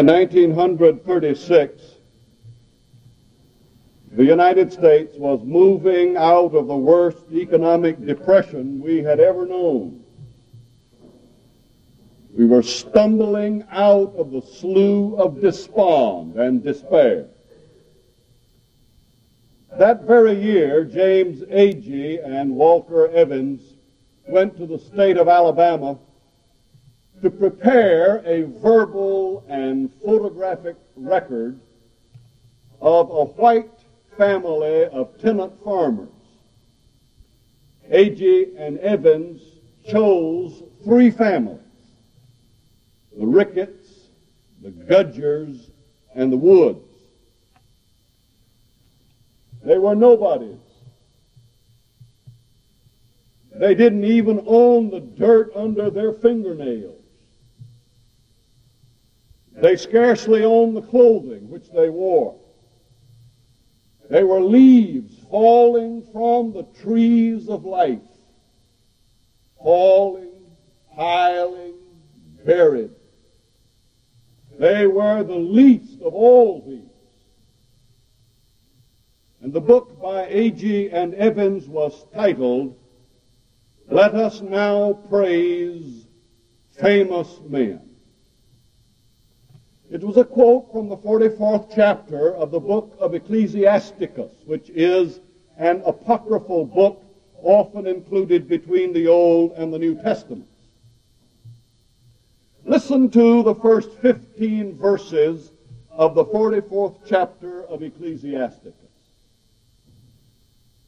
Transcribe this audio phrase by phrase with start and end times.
[0.00, 1.82] In 1936,
[4.12, 10.02] the United States was moving out of the worst economic depression we had ever known.
[12.34, 17.26] We were stumbling out of the slough of despond and despair.
[19.78, 23.60] That very year, James Agee and Walker Evans
[24.26, 25.98] went to the state of Alabama
[27.22, 31.60] to prepare a verbal and photographic record
[32.80, 33.70] of a white
[34.16, 36.08] family of tenant farmers.
[37.92, 39.42] Agee and Evans
[39.86, 41.60] chose three families.
[43.18, 43.88] The Ricketts,
[44.62, 45.70] the Gudgers,
[46.14, 46.86] and the Woods.
[49.62, 50.56] They were nobodies.
[53.54, 56.99] They didn't even own the dirt under their fingernails.
[59.60, 62.38] They scarcely owned the clothing which they wore.
[64.08, 67.98] They were leaves falling from the trees of life,
[69.62, 70.32] falling,
[70.96, 71.74] piling,
[72.44, 72.90] buried.
[74.58, 76.86] They were the least of all these.
[79.42, 82.76] And the book by Agee and Evans was titled,
[83.88, 86.06] Let Us Now Praise
[86.78, 87.89] Famous Men.
[89.90, 95.18] It was a quote from the 44th chapter of the book of Ecclesiasticus, which is
[95.58, 97.02] an apocryphal book
[97.42, 100.46] often included between the Old and the New Testaments.
[102.64, 105.50] Listen to the first 15 verses
[105.90, 108.74] of the 44th chapter of Ecclesiasticus.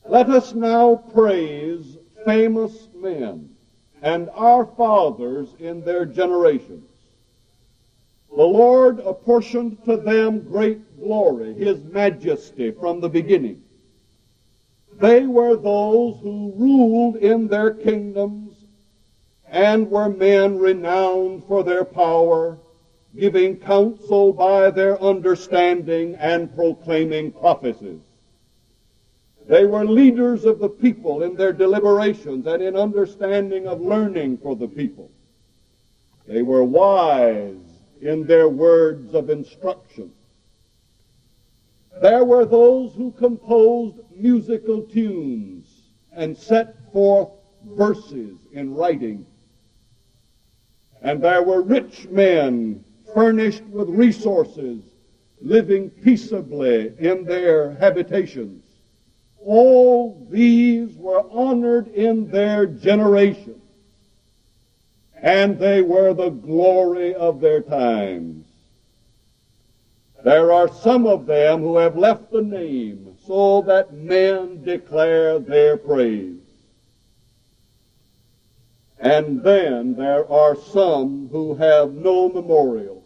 [0.07, 3.57] Let us now praise famous men
[4.01, 6.92] and our fathers in their generations.
[8.35, 13.63] The Lord apportioned to them great glory, His majesty from the beginning.
[14.99, 18.55] They were those who ruled in their kingdoms
[19.47, 22.57] and were men renowned for their power,
[23.15, 28.01] giving counsel by their understanding and proclaiming prophecies.
[29.47, 34.57] They were leaders of the people in their deliberations and in understanding of learning for
[34.57, 35.11] the people.
[36.27, 37.72] They were wise
[38.03, 40.11] in their words of instruction.
[42.03, 45.67] There were those who composed musical tunes
[46.13, 47.31] and set forth
[47.65, 49.25] verses in writing.
[51.01, 54.83] And there were rich men furnished with resources,
[55.41, 58.65] living peaceably in their habitations.
[59.45, 63.62] All these were honored in their generation,
[65.23, 68.45] and they were the glory of their times.
[70.25, 75.77] There are some of them who have left the name so that men declare their
[75.77, 76.41] praise.
[78.99, 83.05] And then there are some who have no memorial,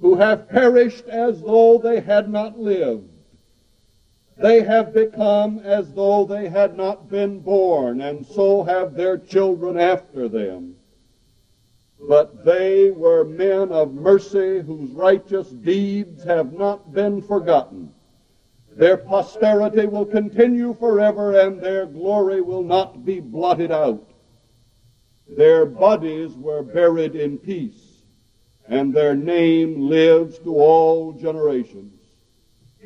[0.00, 3.10] who have perished as though they had not lived.
[4.38, 9.78] They have become as though they had not been born, and so have their children
[9.78, 10.76] after them.
[12.00, 17.92] But they were men of mercy whose righteous deeds have not been forgotten.
[18.76, 24.06] Their posterity will continue forever, and their glory will not be blotted out.
[25.26, 28.02] Their bodies were buried in peace,
[28.68, 31.92] and their name lives to all generations.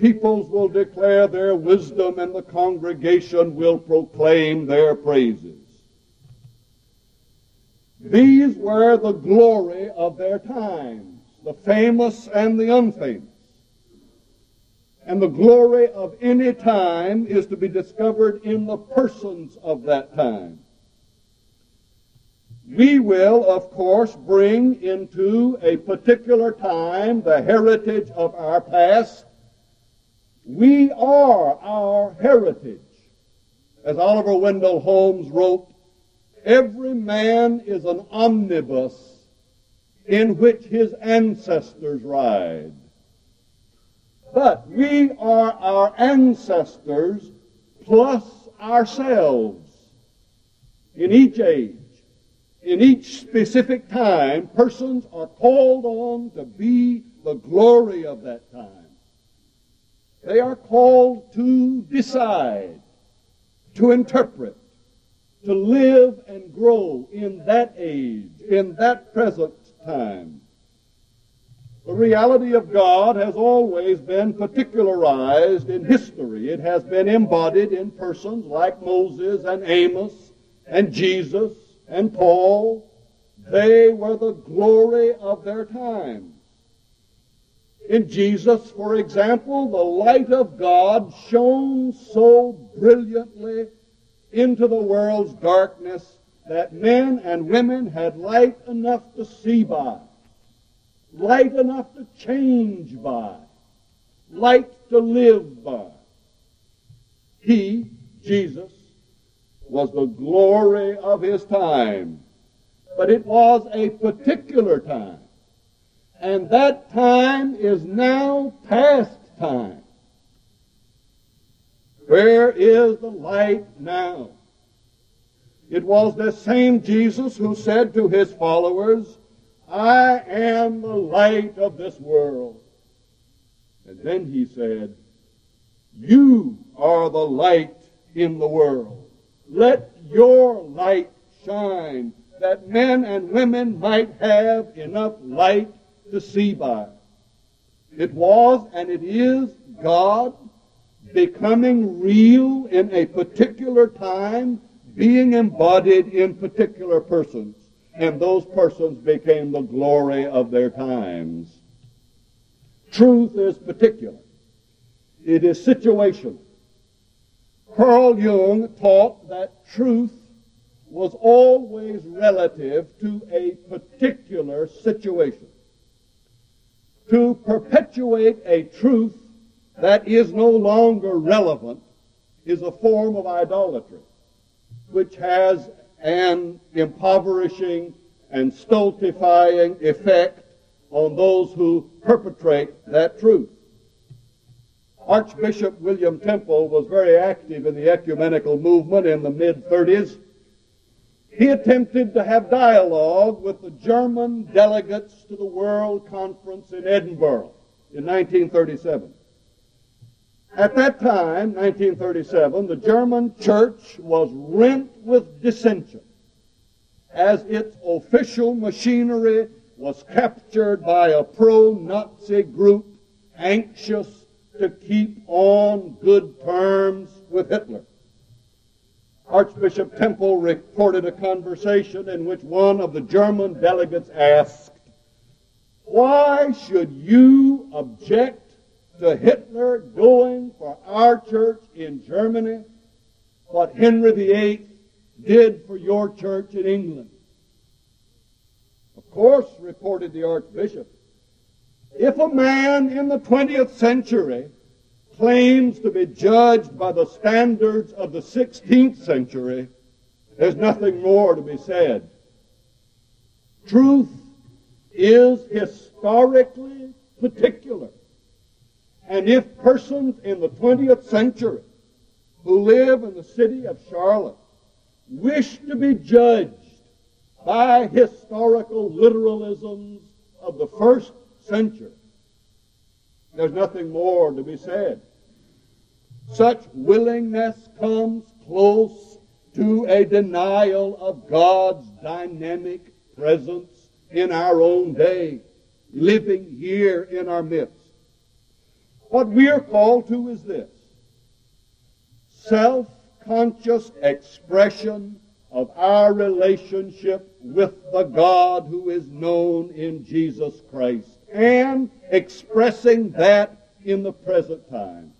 [0.00, 5.58] Peoples will declare their wisdom and the congregation will proclaim their praises.
[8.00, 13.26] These were the glory of their times, the famous and the unfamous.
[15.06, 20.14] And the glory of any time is to be discovered in the persons of that
[20.14, 20.60] time.
[22.68, 29.26] We will, of course, bring into a particular time the heritage of our past
[30.44, 32.80] we are our heritage.
[33.84, 35.72] As Oliver Wendell Holmes wrote,
[36.44, 39.18] every man is an omnibus
[40.06, 42.72] in which his ancestors ride.
[44.32, 47.30] But we are our ancestors
[47.84, 48.24] plus
[48.60, 49.68] ourselves.
[50.94, 51.76] In each age,
[52.62, 58.86] in each specific time, persons are called on to be the glory of that time.
[60.22, 62.80] They are called to decide,
[63.74, 64.56] to interpret,
[65.44, 69.54] to live and grow in that age, in that present
[69.84, 70.40] time.
[71.86, 76.50] The reality of God has always been particularized in history.
[76.50, 80.32] It has been embodied in persons like Moses and Amos
[80.66, 81.52] and Jesus
[81.88, 82.86] and Paul.
[83.50, 86.34] They were the glory of their time.
[87.88, 93.66] In Jesus, for example, the light of God shone so brilliantly
[94.32, 96.18] into the world's darkness
[96.48, 99.98] that men and women had light enough to see by,
[101.12, 103.36] light enough to change by,
[104.30, 105.90] light to live by.
[107.40, 107.90] He,
[108.24, 108.72] Jesus,
[109.62, 112.22] was the glory of his time,
[112.96, 115.18] but it was a particular time.
[116.20, 119.79] And that time is now past time.
[122.10, 124.30] Where is the light now?
[125.70, 129.16] It was the same Jesus who said to his followers,
[129.68, 132.64] I am the light of this world.
[133.86, 134.96] And then he said,
[136.00, 137.76] You are the light
[138.16, 139.08] in the world.
[139.48, 141.12] Let your light
[141.44, 145.72] shine that men and women might have enough light
[146.10, 146.88] to see by.
[147.96, 150.34] It was and it is God
[151.12, 154.60] becoming real in a particular time,
[154.94, 157.56] being embodied in particular persons.
[157.94, 161.48] And those persons became the glory of their times.
[162.90, 164.18] Truth is particular.
[165.24, 166.38] It is situational.
[167.76, 170.12] Carl Jung taught that truth
[170.86, 175.46] was always relative to a particular situation
[177.10, 179.16] to perpetuate a truth
[179.82, 181.80] that is no longer relevant
[182.44, 184.00] is a form of idolatry,
[184.90, 187.94] which has an impoverishing
[188.30, 190.44] and stultifying effect
[190.90, 193.48] on those who perpetrate that truth.
[195.06, 200.18] Archbishop William Temple was very active in the ecumenical movement in the mid 30s
[201.30, 207.52] he attempted to have dialogue with the German delegates to the World Conference in Edinburgh
[207.94, 209.14] in 1937.
[210.56, 216.00] At that time, 1937, the German church was rent with dissension
[217.12, 222.86] as its official machinery was captured by a pro-Nazi group
[223.36, 224.26] anxious
[224.58, 227.82] to keep on good terms with Hitler.
[229.26, 234.72] Archbishop Temple reported a conversation in which one of the German delegates asked,
[235.84, 238.49] Why should you object
[239.00, 242.64] to Hitler doing for our church in Germany
[243.46, 244.66] what Henry VIII
[245.26, 247.10] did for your church in England?
[248.96, 250.86] Of course, reported the Archbishop,
[251.98, 254.48] if a man in the 20th century
[255.16, 259.68] claims to be judged by the standards of the 16th century,
[260.38, 262.08] there's nothing more to be said.
[263.66, 264.08] Truth
[264.92, 267.90] is historically particular.
[269.10, 271.62] And if persons in the 20th century
[272.44, 274.36] who live in the city of Charlotte
[275.08, 276.54] wish to be judged
[277.44, 280.02] by historical literalisms
[280.40, 281.90] of the first century,
[283.34, 285.02] there's nothing more to be said.
[286.32, 289.18] Such willingness comes close
[289.56, 295.40] to a denial of God's dynamic presence in our own day,
[295.92, 297.79] living here in our midst.
[299.10, 300.70] What we are called to is this
[302.28, 311.90] self-conscious expression of our relationship with the God who is known in Jesus Christ and
[312.10, 315.12] expressing that in the present time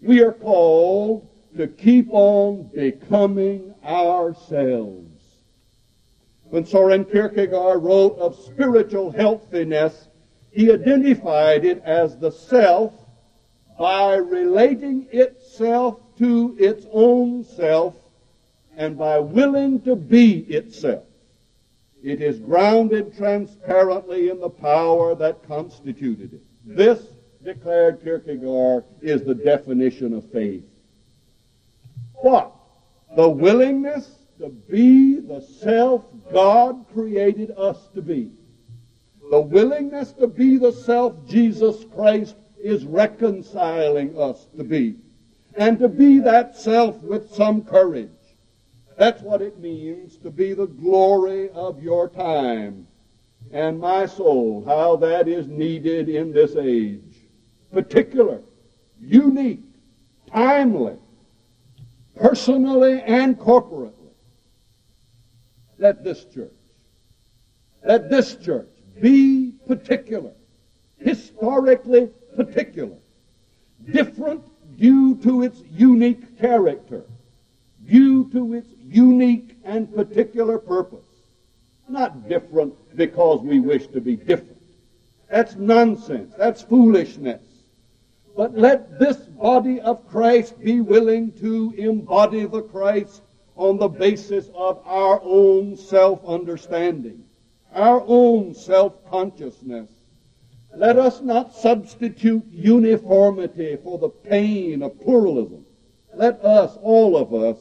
[0.00, 5.10] we are called to keep on becoming ourselves.
[6.44, 10.08] When Soren Kierkegaard wrote of spiritual healthiness,
[10.52, 12.92] he identified it as the self
[13.78, 17.94] by relating itself to its own self
[18.76, 21.04] and by willing to be itself.
[22.02, 26.42] It is grounded transparently in the power that constituted it.
[26.64, 27.00] This
[27.44, 30.64] declared Kierkegaard, is the definition of faith.
[32.14, 32.52] What?
[33.16, 38.30] The willingness to be the self God created us to be.
[39.32, 44.96] The willingness to be the self Jesus Christ is reconciling us to be.
[45.54, 48.10] And to be that self with some courage.
[48.98, 52.86] That's what it means to be the glory of your time.
[53.50, 57.16] and my soul, how that is needed in this age.
[57.72, 58.42] Particular,
[59.00, 59.64] unique,
[60.30, 60.98] timely,
[62.16, 64.12] personally and corporately.
[65.78, 66.52] Let this church,
[67.82, 68.68] let this church
[69.02, 70.30] be particular,
[70.98, 72.96] historically particular,
[73.90, 74.42] different
[74.78, 77.02] due to its unique character,
[77.86, 81.04] due to its unique and particular purpose.
[81.88, 84.62] Not different because we wish to be different.
[85.28, 86.32] That's nonsense.
[86.38, 87.42] That's foolishness.
[88.36, 93.22] But let this body of Christ be willing to embody the Christ
[93.56, 97.24] on the basis of our own self-understanding,
[97.74, 99.88] our own self-consciousness.
[100.74, 105.64] Let us not substitute uniformity for the pain of pluralism.
[106.14, 107.58] Let us, all of us,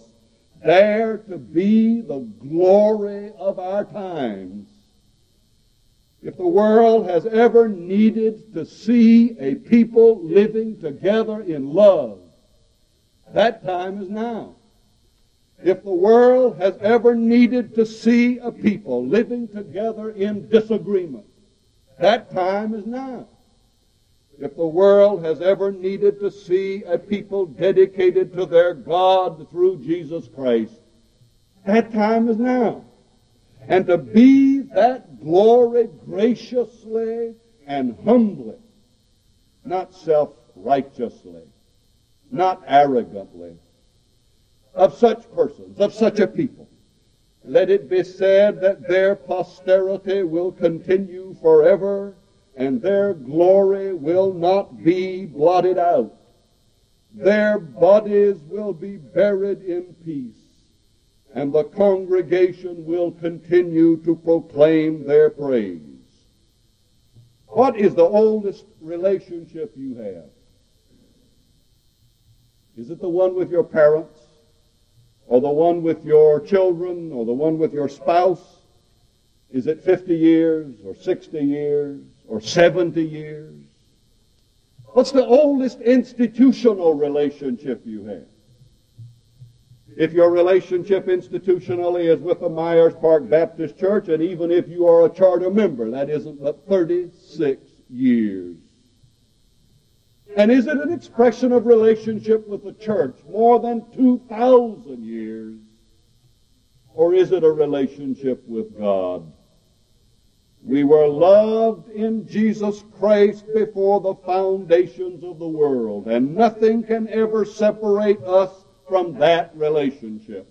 [0.64, 4.68] dare to be the glory of our times
[6.24, 12.20] if the world has ever needed to see a people living together in love,
[13.34, 14.56] that time is now.
[15.64, 21.26] If the world has ever needed to see a people living together in disagreement,
[22.00, 23.28] that time is now.
[24.40, 29.84] If the world has ever needed to see a people dedicated to their God through
[29.84, 30.74] Jesus Christ,
[31.66, 32.84] that time is now.
[33.68, 37.36] And to be that glory graciously
[37.68, 38.58] and humbly,
[39.64, 41.44] not self-righteously,
[42.32, 43.58] not arrogantly,
[44.74, 46.68] of such persons, of such a people.
[47.44, 52.16] Let it be said that their posterity will continue forever
[52.56, 56.14] and their glory will not be blotted out.
[57.14, 60.36] Their bodies will be buried in peace
[61.34, 65.82] and the congregation will continue to proclaim their praise.
[67.48, 70.30] What is the oldest relationship you have?
[72.78, 74.21] Is it the one with your parents?
[75.28, 77.12] Or the one with your children?
[77.12, 78.58] Or the one with your spouse?
[79.52, 80.76] Is it 50 years?
[80.86, 82.02] Or 60 years?
[82.28, 83.54] Or 70 years?
[84.94, 88.28] What's the oldest institutional relationship you have?
[89.98, 94.88] If your relationship institutionally is with the Myers Park Baptist Church, and even if you
[94.88, 98.56] are a charter member, that isn't but 36 years.
[100.38, 105.60] And is it an expression of relationship with the church more than 2,000 years?
[106.94, 109.32] Or is it a relationship with God?
[110.64, 117.08] We were loved in Jesus Christ before the foundations of the world, and nothing can
[117.08, 118.52] ever separate us
[118.88, 120.48] from that relationship.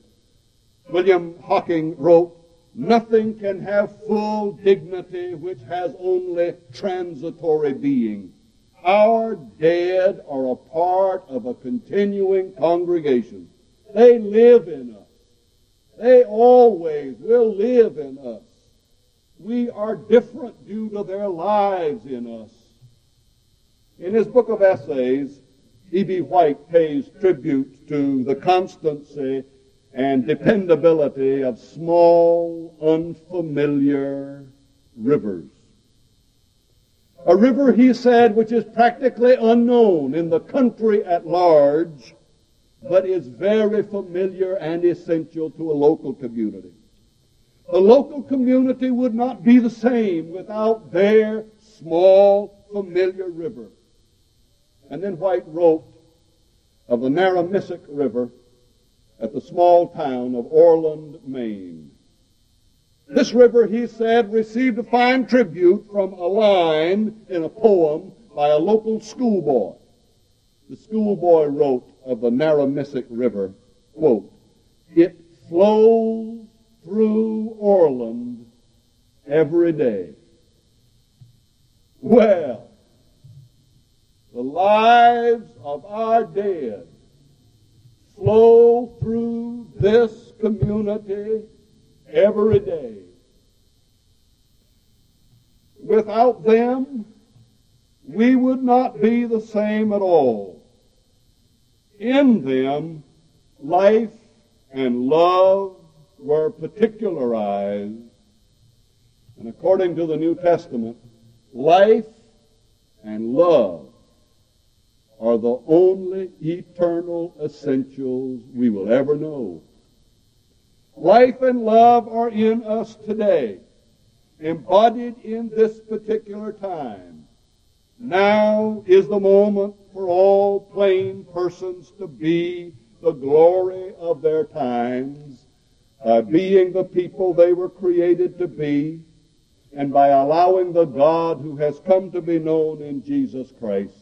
[0.88, 2.36] William Hocking wrote,
[2.74, 8.32] Nothing can have full dignity which has only transitory being.
[8.84, 13.48] Our dead are a part of a continuing congregation.
[13.94, 15.08] They live in us.
[15.98, 18.42] They always will live in us.
[19.38, 22.50] We are different due to their lives in us.
[23.98, 25.40] In his book of essays,
[25.92, 26.22] E.B.
[26.22, 29.44] White pays tribute to the constancy
[29.92, 34.46] and dependability of small, unfamiliar
[34.96, 35.50] rivers.
[37.26, 42.14] A river, he said, which is practically unknown in the country at large,
[42.88, 46.72] but is very familiar and essential to a local community.
[47.70, 53.68] The local community would not be the same without their small, familiar river.
[54.88, 55.84] And then White wrote
[56.88, 58.30] of the Narramissic River
[59.20, 61.89] at the small town of Orland, Maine.
[63.10, 68.50] This river, he said, received a fine tribute from a line in a poem by
[68.50, 69.74] a local schoolboy.
[70.68, 73.52] The schoolboy wrote of the Narramissic River,
[73.94, 74.32] quote,
[74.94, 76.46] It flows
[76.84, 78.46] through Orland
[79.26, 80.14] every day.
[82.00, 82.70] Well,
[84.32, 86.86] the lives of our dead
[88.14, 91.42] flow through this community
[92.12, 92.96] every day.
[95.82, 97.04] Without them,
[98.06, 100.62] we would not be the same at all.
[101.98, 103.02] In them,
[103.60, 104.12] life
[104.72, 105.76] and love
[106.18, 108.02] were particularized.
[109.38, 110.96] And according to the New Testament,
[111.52, 112.06] life
[113.02, 113.86] and love
[115.18, 119.62] are the only eternal essentials we will ever know.
[121.00, 123.60] Life and love are in us today.
[124.38, 127.26] embodied in this particular time.
[127.98, 135.46] Now is the moment for all plain persons to be the glory of their times
[136.04, 139.02] by being the people they were created to be
[139.72, 143.94] and by allowing the God who has come to be known in Jesus Christ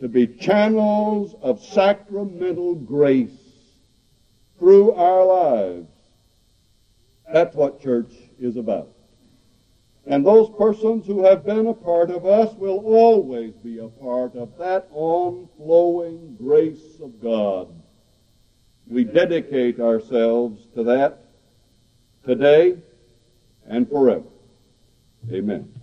[0.00, 3.30] to be channels of sacramental grace
[4.58, 5.89] through our lives.
[7.32, 8.88] That's what church is about.
[10.06, 14.34] And those persons who have been a part of us will always be a part
[14.34, 17.68] of that on-flowing grace of God.
[18.86, 21.26] We dedicate ourselves to that
[22.24, 22.78] today
[23.68, 24.24] and forever.
[25.30, 25.79] Amen.